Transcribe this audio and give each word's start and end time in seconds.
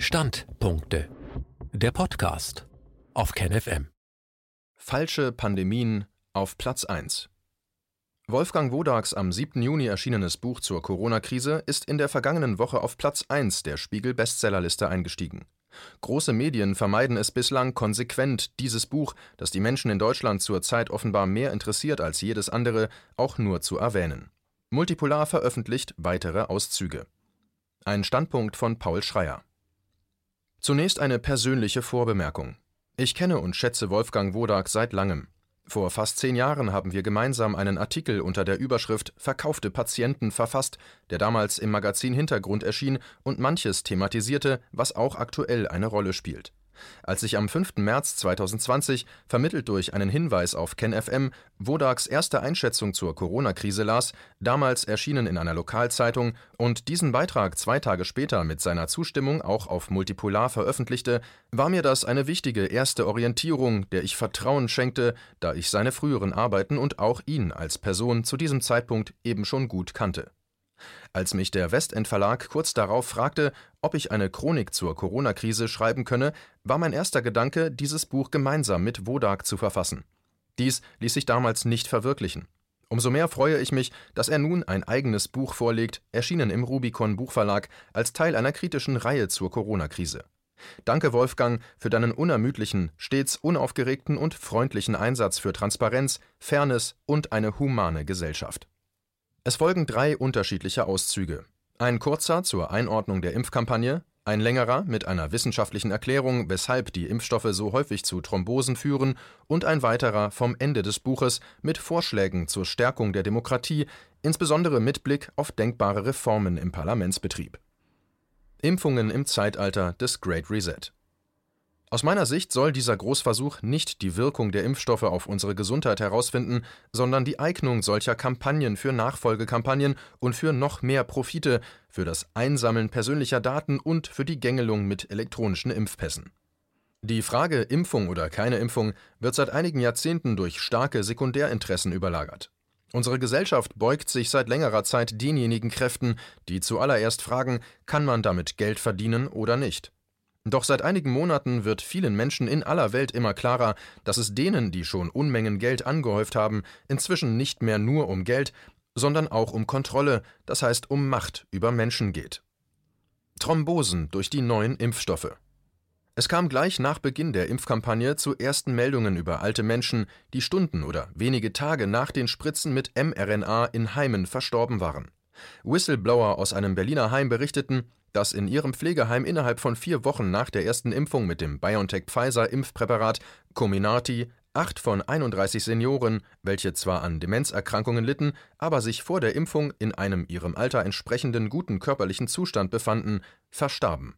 Standpunkte. 0.00 1.08
Der 1.72 1.90
Podcast 1.90 2.68
auf 3.14 3.32
KenFM. 3.32 3.88
Falsche 4.76 5.32
Pandemien 5.32 6.06
auf 6.32 6.56
Platz 6.56 6.84
1. 6.84 7.28
Wolfgang 8.28 8.70
Wodags 8.70 9.12
am 9.12 9.32
7. 9.32 9.60
Juni 9.60 9.86
erschienenes 9.86 10.36
Buch 10.36 10.60
zur 10.60 10.82
Corona-Krise 10.82 11.64
ist 11.66 11.84
in 11.86 11.98
der 11.98 12.08
vergangenen 12.08 12.60
Woche 12.60 12.80
auf 12.80 12.96
Platz 12.96 13.24
1 13.28 13.64
der 13.64 13.76
Spiegel-Bestsellerliste 13.76 14.88
eingestiegen. 14.88 15.46
Große 16.00 16.32
Medien 16.32 16.76
vermeiden 16.76 17.16
es 17.16 17.32
bislang 17.32 17.74
konsequent, 17.74 18.60
dieses 18.60 18.86
Buch, 18.86 19.16
das 19.36 19.50
die 19.50 19.60
Menschen 19.60 19.90
in 19.90 19.98
Deutschland 19.98 20.40
zurzeit 20.42 20.90
offenbar 20.90 21.26
mehr 21.26 21.52
interessiert 21.52 22.00
als 22.00 22.20
jedes 22.20 22.48
andere, 22.48 22.88
auch 23.16 23.36
nur 23.38 23.62
zu 23.62 23.78
erwähnen. 23.78 24.30
Multipolar 24.70 25.26
veröffentlicht 25.26 25.92
weitere 25.96 26.42
Auszüge. 26.42 27.08
Ein 27.84 28.04
Standpunkt 28.04 28.56
von 28.56 28.78
Paul 28.78 29.02
Schreier. 29.02 29.42
Zunächst 30.60 31.00
eine 31.00 31.18
persönliche 31.18 31.82
Vorbemerkung. 31.82 32.56
Ich 32.96 33.14
kenne 33.14 33.38
und 33.38 33.54
schätze 33.54 33.90
Wolfgang 33.90 34.34
Wodak 34.34 34.68
seit 34.68 34.92
langem. 34.92 35.28
Vor 35.66 35.90
fast 35.90 36.18
zehn 36.18 36.34
Jahren 36.34 36.72
haben 36.72 36.92
wir 36.92 37.02
gemeinsam 37.02 37.54
einen 37.54 37.78
Artikel 37.78 38.20
unter 38.20 38.44
der 38.44 38.58
Überschrift 38.58 39.12
Verkaufte 39.16 39.70
Patienten 39.70 40.30
verfasst, 40.30 40.78
der 41.10 41.18
damals 41.18 41.58
im 41.58 41.70
Magazin 41.70 42.14
Hintergrund 42.14 42.62
erschien 42.62 42.98
und 43.22 43.38
manches 43.38 43.82
thematisierte, 43.82 44.60
was 44.72 44.96
auch 44.96 45.16
aktuell 45.16 45.68
eine 45.68 45.86
Rolle 45.86 46.12
spielt 46.12 46.52
als 47.02 47.22
ich 47.22 47.36
am 47.36 47.48
5. 47.48 47.76
März 47.76 48.16
2020, 48.16 49.06
vermittelt 49.26 49.68
durch 49.68 49.94
einen 49.94 50.08
Hinweis 50.08 50.54
auf 50.54 50.76
KenFM, 50.76 51.30
Wodags 51.58 52.06
erste 52.06 52.40
Einschätzung 52.40 52.94
zur 52.94 53.14
Corona-Krise 53.14 53.82
las, 53.82 54.12
damals 54.40 54.84
erschienen 54.84 55.26
in 55.26 55.38
einer 55.38 55.54
Lokalzeitung, 55.54 56.34
und 56.56 56.88
diesen 56.88 57.12
Beitrag 57.12 57.58
zwei 57.58 57.80
Tage 57.80 58.04
später 58.04 58.44
mit 58.44 58.60
seiner 58.60 58.86
Zustimmung 58.86 59.42
auch 59.42 59.66
auf 59.66 59.90
Multipolar 59.90 60.50
veröffentlichte, 60.50 61.20
war 61.50 61.68
mir 61.68 61.82
das 61.82 62.04
eine 62.04 62.26
wichtige 62.26 62.66
erste 62.66 63.06
Orientierung, 63.06 63.88
der 63.90 64.04
ich 64.04 64.16
Vertrauen 64.16 64.68
schenkte, 64.68 65.14
da 65.40 65.54
ich 65.54 65.70
seine 65.70 65.92
früheren 65.92 66.32
Arbeiten 66.32 66.78
und 66.78 66.98
auch 66.98 67.20
ihn 67.26 67.52
als 67.52 67.78
Person 67.78 68.24
zu 68.24 68.36
diesem 68.36 68.60
Zeitpunkt 68.60 69.14
eben 69.24 69.44
schon 69.44 69.68
gut 69.68 69.94
kannte. 69.94 70.30
Als 71.12 71.34
mich 71.34 71.50
der 71.50 71.72
Westend 71.72 72.08
Verlag 72.08 72.48
kurz 72.48 72.74
darauf 72.74 73.06
fragte, 73.06 73.52
ob 73.80 73.94
ich 73.94 74.12
eine 74.12 74.30
Chronik 74.30 74.74
zur 74.74 74.94
Corona-Krise 74.94 75.68
schreiben 75.68 76.04
könne, 76.04 76.32
war 76.64 76.78
mein 76.78 76.92
erster 76.92 77.22
Gedanke, 77.22 77.70
dieses 77.70 78.06
Buch 78.06 78.30
gemeinsam 78.30 78.84
mit 78.84 79.06
Wodak 79.06 79.46
zu 79.46 79.56
verfassen. 79.56 80.04
Dies 80.58 80.82
ließ 81.00 81.14
sich 81.14 81.26
damals 81.26 81.64
nicht 81.64 81.86
verwirklichen. 81.86 82.48
Umso 82.88 83.10
mehr 83.10 83.28
freue 83.28 83.58
ich 83.58 83.70
mich, 83.70 83.92
dass 84.14 84.28
er 84.28 84.38
nun 84.38 84.64
ein 84.64 84.82
eigenes 84.82 85.28
Buch 85.28 85.54
vorlegt, 85.54 86.02
erschienen 86.10 86.50
im 86.50 86.64
Rubicon 86.64 87.16
Buchverlag, 87.16 87.68
als 87.92 88.12
Teil 88.12 88.34
einer 88.34 88.52
kritischen 88.52 88.96
Reihe 88.96 89.28
zur 89.28 89.50
Corona-Krise. 89.50 90.24
Danke, 90.84 91.12
Wolfgang, 91.12 91.62
für 91.78 91.90
deinen 91.90 92.12
unermüdlichen, 92.12 92.90
stets 92.96 93.36
unaufgeregten 93.36 94.16
und 94.16 94.34
freundlichen 94.34 94.96
Einsatz 94.96 95.38
für 95.38 95.52
Transparenz, 95.52 96.18
Fairness 96.38 96.96
und 97.06 97.32
eine 97.32 97.58
humane 97.58 98.04
Gesellschaft. 98.04 98.68
Es 99.44 99.56
folgen 99.56 99.86
drei 99.86 100.16
unterschiedliche 100.16 100.86
Auszüge. 100.86 101.44
Ein 101.78 101.98
kurzer 101.98 102.42
zur 102.42 102.70
Einordnung 102.70 103.22
der 103.22 103.32
Impfkampagne, 103.34 104.02
ein 104.24 104.40
längerer 104.40 104.84
mit 104.84 105.06
einer 105.06 105.32
wissenschaftlichen 105.32 105.90
Erklärung, 105.90 106.50
weshalb 106.50 106.92
die 106.92 107.06
Impfstoffe 107.06 107.48
so 107.52 107.72
häufig 107.72 108.04
zu 108.04 108.20
Thrombosen 108.20 108.76
führen, 108.76 109.16
und 109.46 109.64
ein 109.64 109.82
weiterer 109.82 110.30
vom 110.30 110.54
Ende 110.58 110.82
des 110.82 111.00
Buches 111.00 111.40
mit 111.62 111.78
Vorschlägen 111.78 112.46
zur 112.46 112.66
Stärkung 112.66 113.14
der 113.14 113.22
Demokratie, 113.22 113.86
insbesondere 114.20 114.80
mit 114.80 115.02
Blick 115.02 115.30
auf 115.36 115.50
denkbare 115.50 116.04
Reformen 116.04 116.58
im 116.58 116.72
Parlamentsbetrieb. 116.72 117.58
Impfungen 118.60 119.08
im 119.10 119.24
Zeitalter 119.24 119.94
des 119.94 120.20
Great 120.20 120.50
Reset. 120.50 120.92
Aus 121.90 122.02
meiner 122.02 122.26
Sicht 122.26 122.52
soll 122.52 122.72
dieser 122.72 122.96
Großversuch 122.96 123.62
nicht 123.62 124.02
die 124.02 124.16
Wirkung 124.16 124.52
der 124.52 124.64
Impfstoffe 124.64 125.04
auf 125.04 125.26
unsere 125.26 125.54
Gesundheit 125.54 126.00
herausfinden, 126.00 126.64
sondern 126.92 127.24
die 127.24 127.38
Eignung 127.38 127.82
solcher 127.82 128.14
Kampagnen 128.14 128.76
für 128.76 128.92
Nachfolgekampagnen 128.92 129.94
und 130.18 130.36
für 130.36 130.52
noch 130.52 130.82
mehr 130.82 131.02
Profite, 131.04 131.62
für 131.88 132.04
das 132.04 132.26
Einsammeln 132.34 132.90
persönlicher 132.90 133.40
Daten 133.40 133.78
und 133.78 134.06
für 134.06 134.26
die 134.26 134.38
Gängelung 134.38 134.84
mit 134.84 135.10
elektronischen 135.10 135.70
Impfpässen. 135.70 136.30
Die 137.00 137.22
Frage 137.22 137.62
Impfung 137.62 138.08
oder 138.08 138.28
keine 138.28 138.58
Impfung 138.58 138.92
wird 139.18 139.34
seit 139.34 139.48
einigen 139.50 139.80
Jahrzehnten 139.80 140.36
durch 140.36 140.60
starke 140.60 141.02
Sekundärinteressen 141.02 141.92
überlagert. 141.92 142.50
Unsere 142.92 143.18
Gesellschaft 143.18 143.78
beugt 143.78 144.10
sich 144.10 144.28
seit 144.28 144.48
längerer 144.48 144.84
Zeit 144.84 145.20
denjenigen 145.22 145.70
Kräften, 145.70 146.18
die 146.48 146.60
zuallererst 146.60 147.22
fragen, 147.22 147.60
kann 147.86 148.04
man 148.04 148.22
damit 148.22 148.58
Geld 148.58 148.78
verdienen 148.78 149.28
oder 149.28 149.56
nicht. 149.56 149.92
Doch 150.50 150.64
seit 150.64 150.82
einigen 150.82 151.10
Monaten 151.10 151.64
wird 151.64 151.82
vielen 151.82 152.16
Menschen 152.16 152.48
in 152.48 152.62
aller 152.62 152.92
Welt 152.94 153.10
immer 153.10 153.34
klarer, 153.34 153.74
dass 154.04 154.16
es 154.16 154.34
denen, 154.34 154.70
die 154.70 154.84
schon 154.84 155.10
Unmengen 155.10 155.58
Geld 155.58 155.86
angehäuft 155.86 156.36
haben, 156.36 156.62
inzwischen 156.88 157.36
nicht 157.36 157.62
mehr 157.62 157.78
nur 157.78 158.08
um 158.08 158.24
Geld, 158.24 158.54
sondern 158.94 159.28
auch 159.28 159.52
um 159.52 159.66
Kontrolle, 159.66 160.22
das 160.46 160.62
heißt 160.62 160.90
um 160.90 161.08
Macht 161.08 161.46
über 161.50 161.70
Menschen 161.70 162.12
geht. 162.12 162.42
Thrombosen 163.38 164.08
durch 164.10 164.30
die 164.30 164.40
neuen 164.40 164.76
Impfstoffe. 164.76 165.36
Es 166.14 166.28
kam 166.28 166.48
gleich 166.48 166.80
nach 166.80 166.98
Beginn 166.98 167.32
der 167.32 167.48
Impfkampagne 167.48 168.16
zu 168.16 168.36
ersten 168.36 168.74
Meldungen 168.74 169.16
über 169.16 169.40
alte 169.40 169.62
Menschen, 169.62 170.06
die 170.34 170.40
Stunden 170.40 170.82
oder 170.82 171.08
wenige 171.14 171.52
Tage 171.52 171.86
nach 171.86 172.10
den 172.10 172.26
Spritzen 172.26 172.74
mit 172.74 172.90
mRNA 172.96 173.66
in 173.66 173.94
Heimen 173.94 174.26
verstorben 174.26 174.80
waren. 174.80 175.10
Whistleblower 175.64 176.38
aus 176.38 176.52
einem 176.52 176.74
Berliner 176.74 177.10
Heim 177.10 177.28
berichteten, 177.28 177.84
dass 178.12 178.32
in 178.32 178.48
ihrem 178.48 178.74
Pflegeheim 178.74 179.24
innerhalb 179.24 179.60
von 179.60 179.76
vier 179.76 180.04
Wochen 180.04 180.30
nach 180.30 180.50
der 180.50 180.64
ersten 180.64 180.92
Impfung 180.92 181.26
mit 181.26 181.40
dem 181.40 181.60
BioNTech-Pfizer-Impfpräparat 181.60 183.20
Comirnaty 183.54 184.28
acht 184.54 184.80
von 184.80 185.02
31 185.02 185.62
Senioren, 185.62 186.22
welche 186.42 186.72
zwar 186.72 187.02
an 187.02 187.20
Demenzerkrankungen 187.20 188.04
litten, 188.04 188.32
aber 188.58 188.80
sich 188.80 189.02
vor 189.02 189.20
der 189.20 189.36
Impfung 189.36 189.72
in 189.78 189.94
einem 189.94 190.24
ihrem 190.28 190.56
Alter 190.56 190.84
entsprechenden 190.84 191.48
guten 191.48 191.78
körperlichen 191.78 192.26
Zustand 192.26 192.70
befanden, 192.70 193.20
verstarben. 193.50 194.14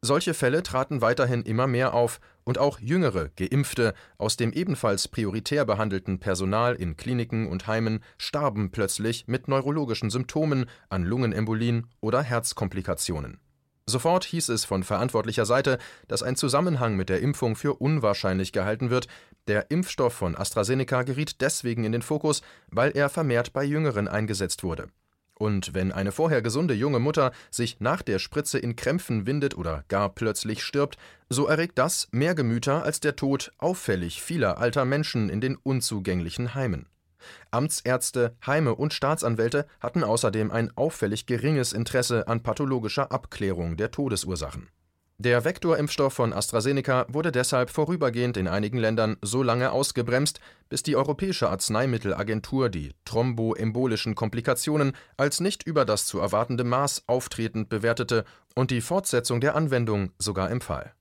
Solche 0.00 0.34
Fälle 0.34 0.62
traten 0.62 1.00
weiterhin 1.00 1.42
immer 1.42 1.66
mehr 1.66 1.94
auf 1.94 2.20
und 2.48 2.56
auch 2.56 2.80
jüngere 2.80 3.28
Geimpfte 3.36 3.92
aus 4.16 4.38
dem 4.38 4.54
ebenfalls 4.54 5.06
prioritär 5.06 5.66
behandelten 5.66 6.18
Personal 6.18 6.74
in 6.76 6.96
Kliniken 6.96 7.46
und 7.46 7.66
Heimen 7.66 8.00
starben 8.16 8.70
plötzlich 8.70 9.26
mit 9.26 9.48
neurologischen 9.48 10.08
Symptomen 10.08 10.64
an 10.88 11.04
Lungenembolien 11.04 11.88
oder 12.00 12.22
Herzkomplikationen. 12.22 13.38
Sofort 13.84 14.24
hieß 14.24 14.48
es 14.48 14.64
von 14.64 14.82
verantwortlicher 14.82 15.44
Seite, 15.44 15.76
dass 16.08 16.22
ein 16.22 16.36
Zusammenhang 16.36 16.96
mit 16.96 17.10
der 17.10 17.20
Impfung 17.20 17.54
für 17.54 17.74
unwahrscheinlich 17.74 18.52
gehalten 18.52 18.88
wird. 18.88 19.08
Der 19.46 19.70
Impfstoff 19.70 20.14
von 20.14 20.34
AstraZeneca 20.34 21.02
geriet 21.02 21.42
deswegen 21.42 21.84
in 21.84 21.92
den 21.92 22.02
Fokus, 22.02 22.40
weil 22.70 22.92
er 22.92 23.10
vermehrt 23.10 23.52
bei 23.52 23.62
Jüngeren 23.62 24.08
eingesetzt 24.08 24.62
wurde. 24.62 24.88
Und 25.38 25.72
wenn 25.72 25.92
eine 25.92 26.12
vorher 26.12 26.42
gesunde 26.42 26.74
junge 26.74 26.98
Mutter 26.98 27.32
sich 27.50 27.80
nach 27.80 28.02
der 28.02 28.18
Spritze 28.18 28.58
in 28.58 28.76
Krämpfen 28.76 29.26
windet 29.26 29.56
oder 29.56 29.84
gar 29.88 30.08
plötzlich 30.08 30.62
stirbt, 30.62 30.98
so 31.28 31.46
erregt 31.46 31.78
das 31.78 32.08
mehr 32.10 32.34
Gemüter 32.34 32.82
als 32.82 33.00
der 33.00 33.16
Tod 33.16 33.52
auffällig 33.58 34.20
vieler 34.20 34.58
alter 34.58 34.84
Menschen 34.84 35.28
in 35.28 35.40
den 35.40 35.56
unzugänglichen 35.56 36.54
Heimen. 36.54 36.86
Amtsärzte, 37.50 38.36
Heime 38.46 38.74
und 38.74 38.92
Staatsanwälte 38.92 39.66
hatten 39.80 40.04
außerdem 40.04 40.50
ein 40.50 40.76
auffällig 40.76 41.26
geringes 41.26 41.72
Interesse 41.72 42.28
an 42.28 42.42
pathologischer 42.42 43.12
Abklärung 43.12 43.76
der 43.76 43.90
Todesursachen. 43.90 44.68
Der 45.20 45.44
Vektorimpfstoff 45.44 46.12
von 46.12 46.32
AstraZeneca 46.32 47.06
wurde 47.08 47.32
deshalb 47.32 47.70
vorübergehend 47.70 48.36
in 48.36 48.46
einigen 48.46 48.78
Ländern 48.78 49.16
so 49.20 49.42
lange 49.42 49.72
ausgebremst, 49.72 50.38
bis 50.68 50.84
die 50.84 50.94
Europäische 50.94 51.50
Arzneimittelagentur 51.50 52.68
die 52.68 52.92
thromboembolischen 53.04 54.14
Komplikationen 54.14 54.92
als 55.16 55.40
nicht 55.40 55.64
über 55.64 55.84
das 55.84 56.06
zu 56.06 56.20
erwartende 56.20 56.62
Maß 56.62 57.02
auftretend 57.08 57.68
bewertete 57.68 58.24
und 58.54 58.70
die 58.70 58.80
Fortsetzung 58.80 59.40
der 59.40 59.56
Anwendung 59.56 60.12
sogar 60.20 60.52
empfahl. 60.52 60.94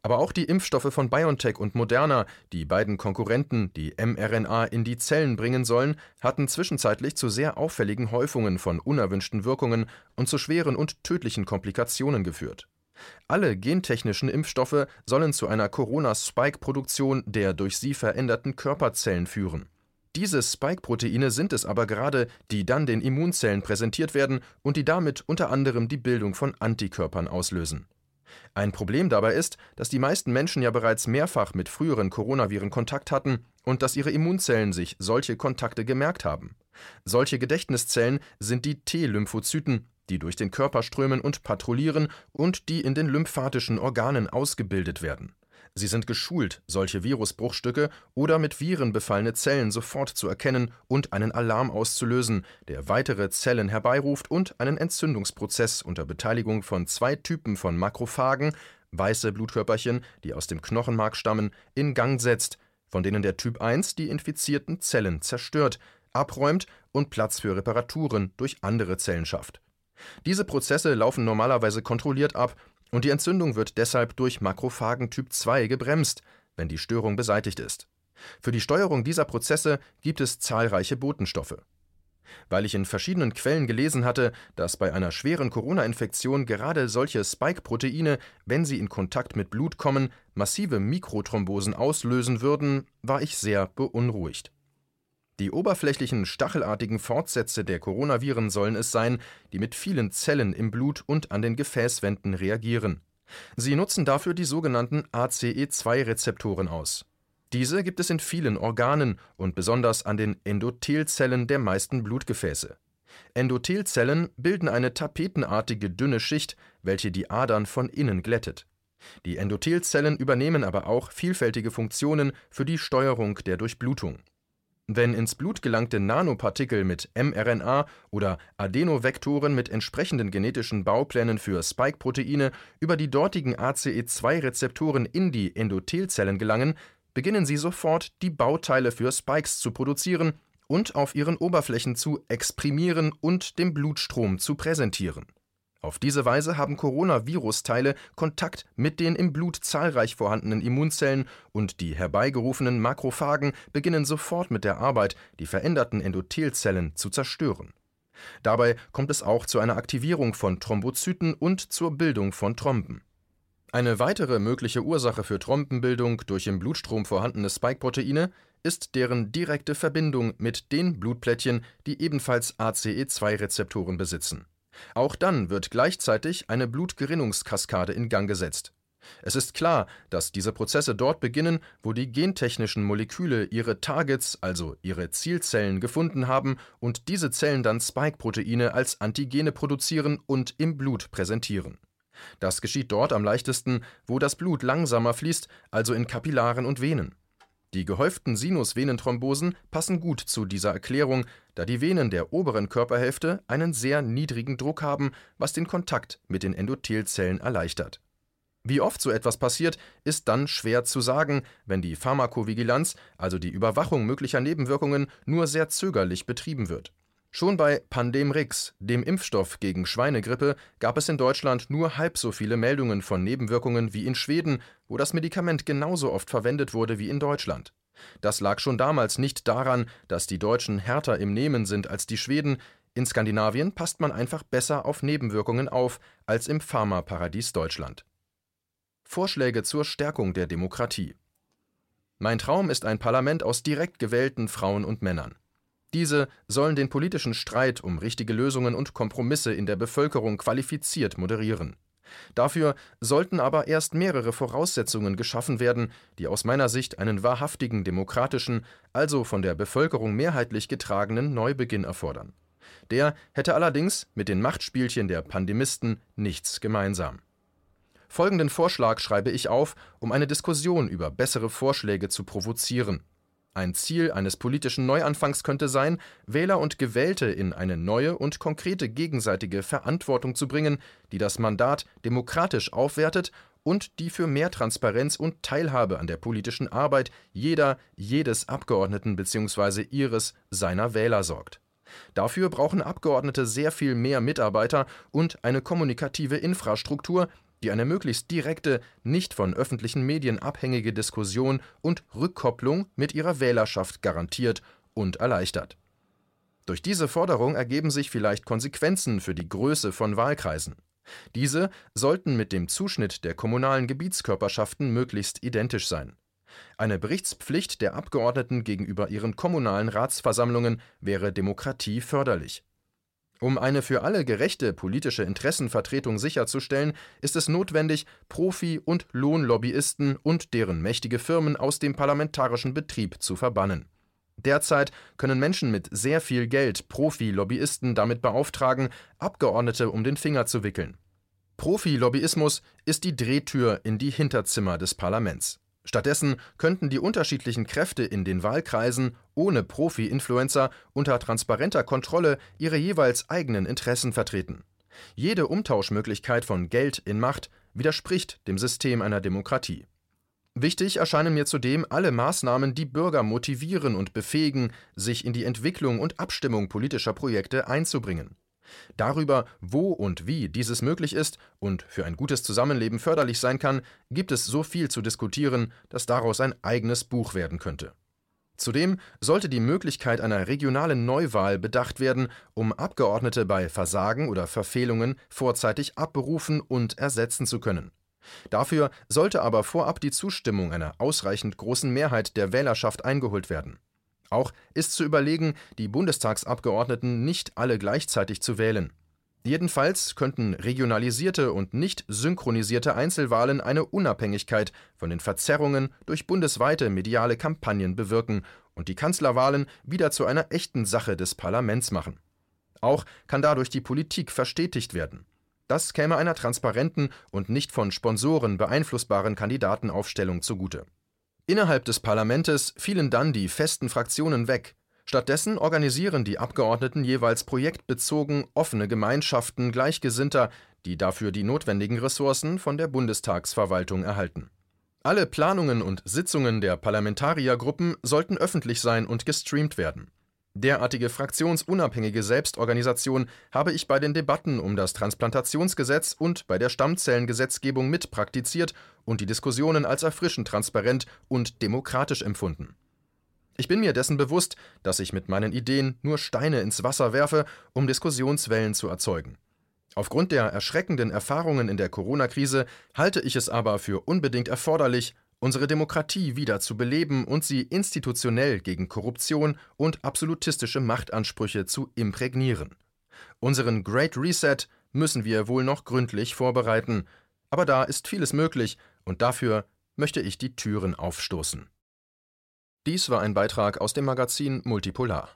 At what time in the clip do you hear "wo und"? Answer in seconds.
369.60-370.26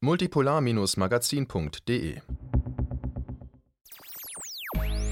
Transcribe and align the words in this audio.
multipolar-magazin.de 0.00 2.20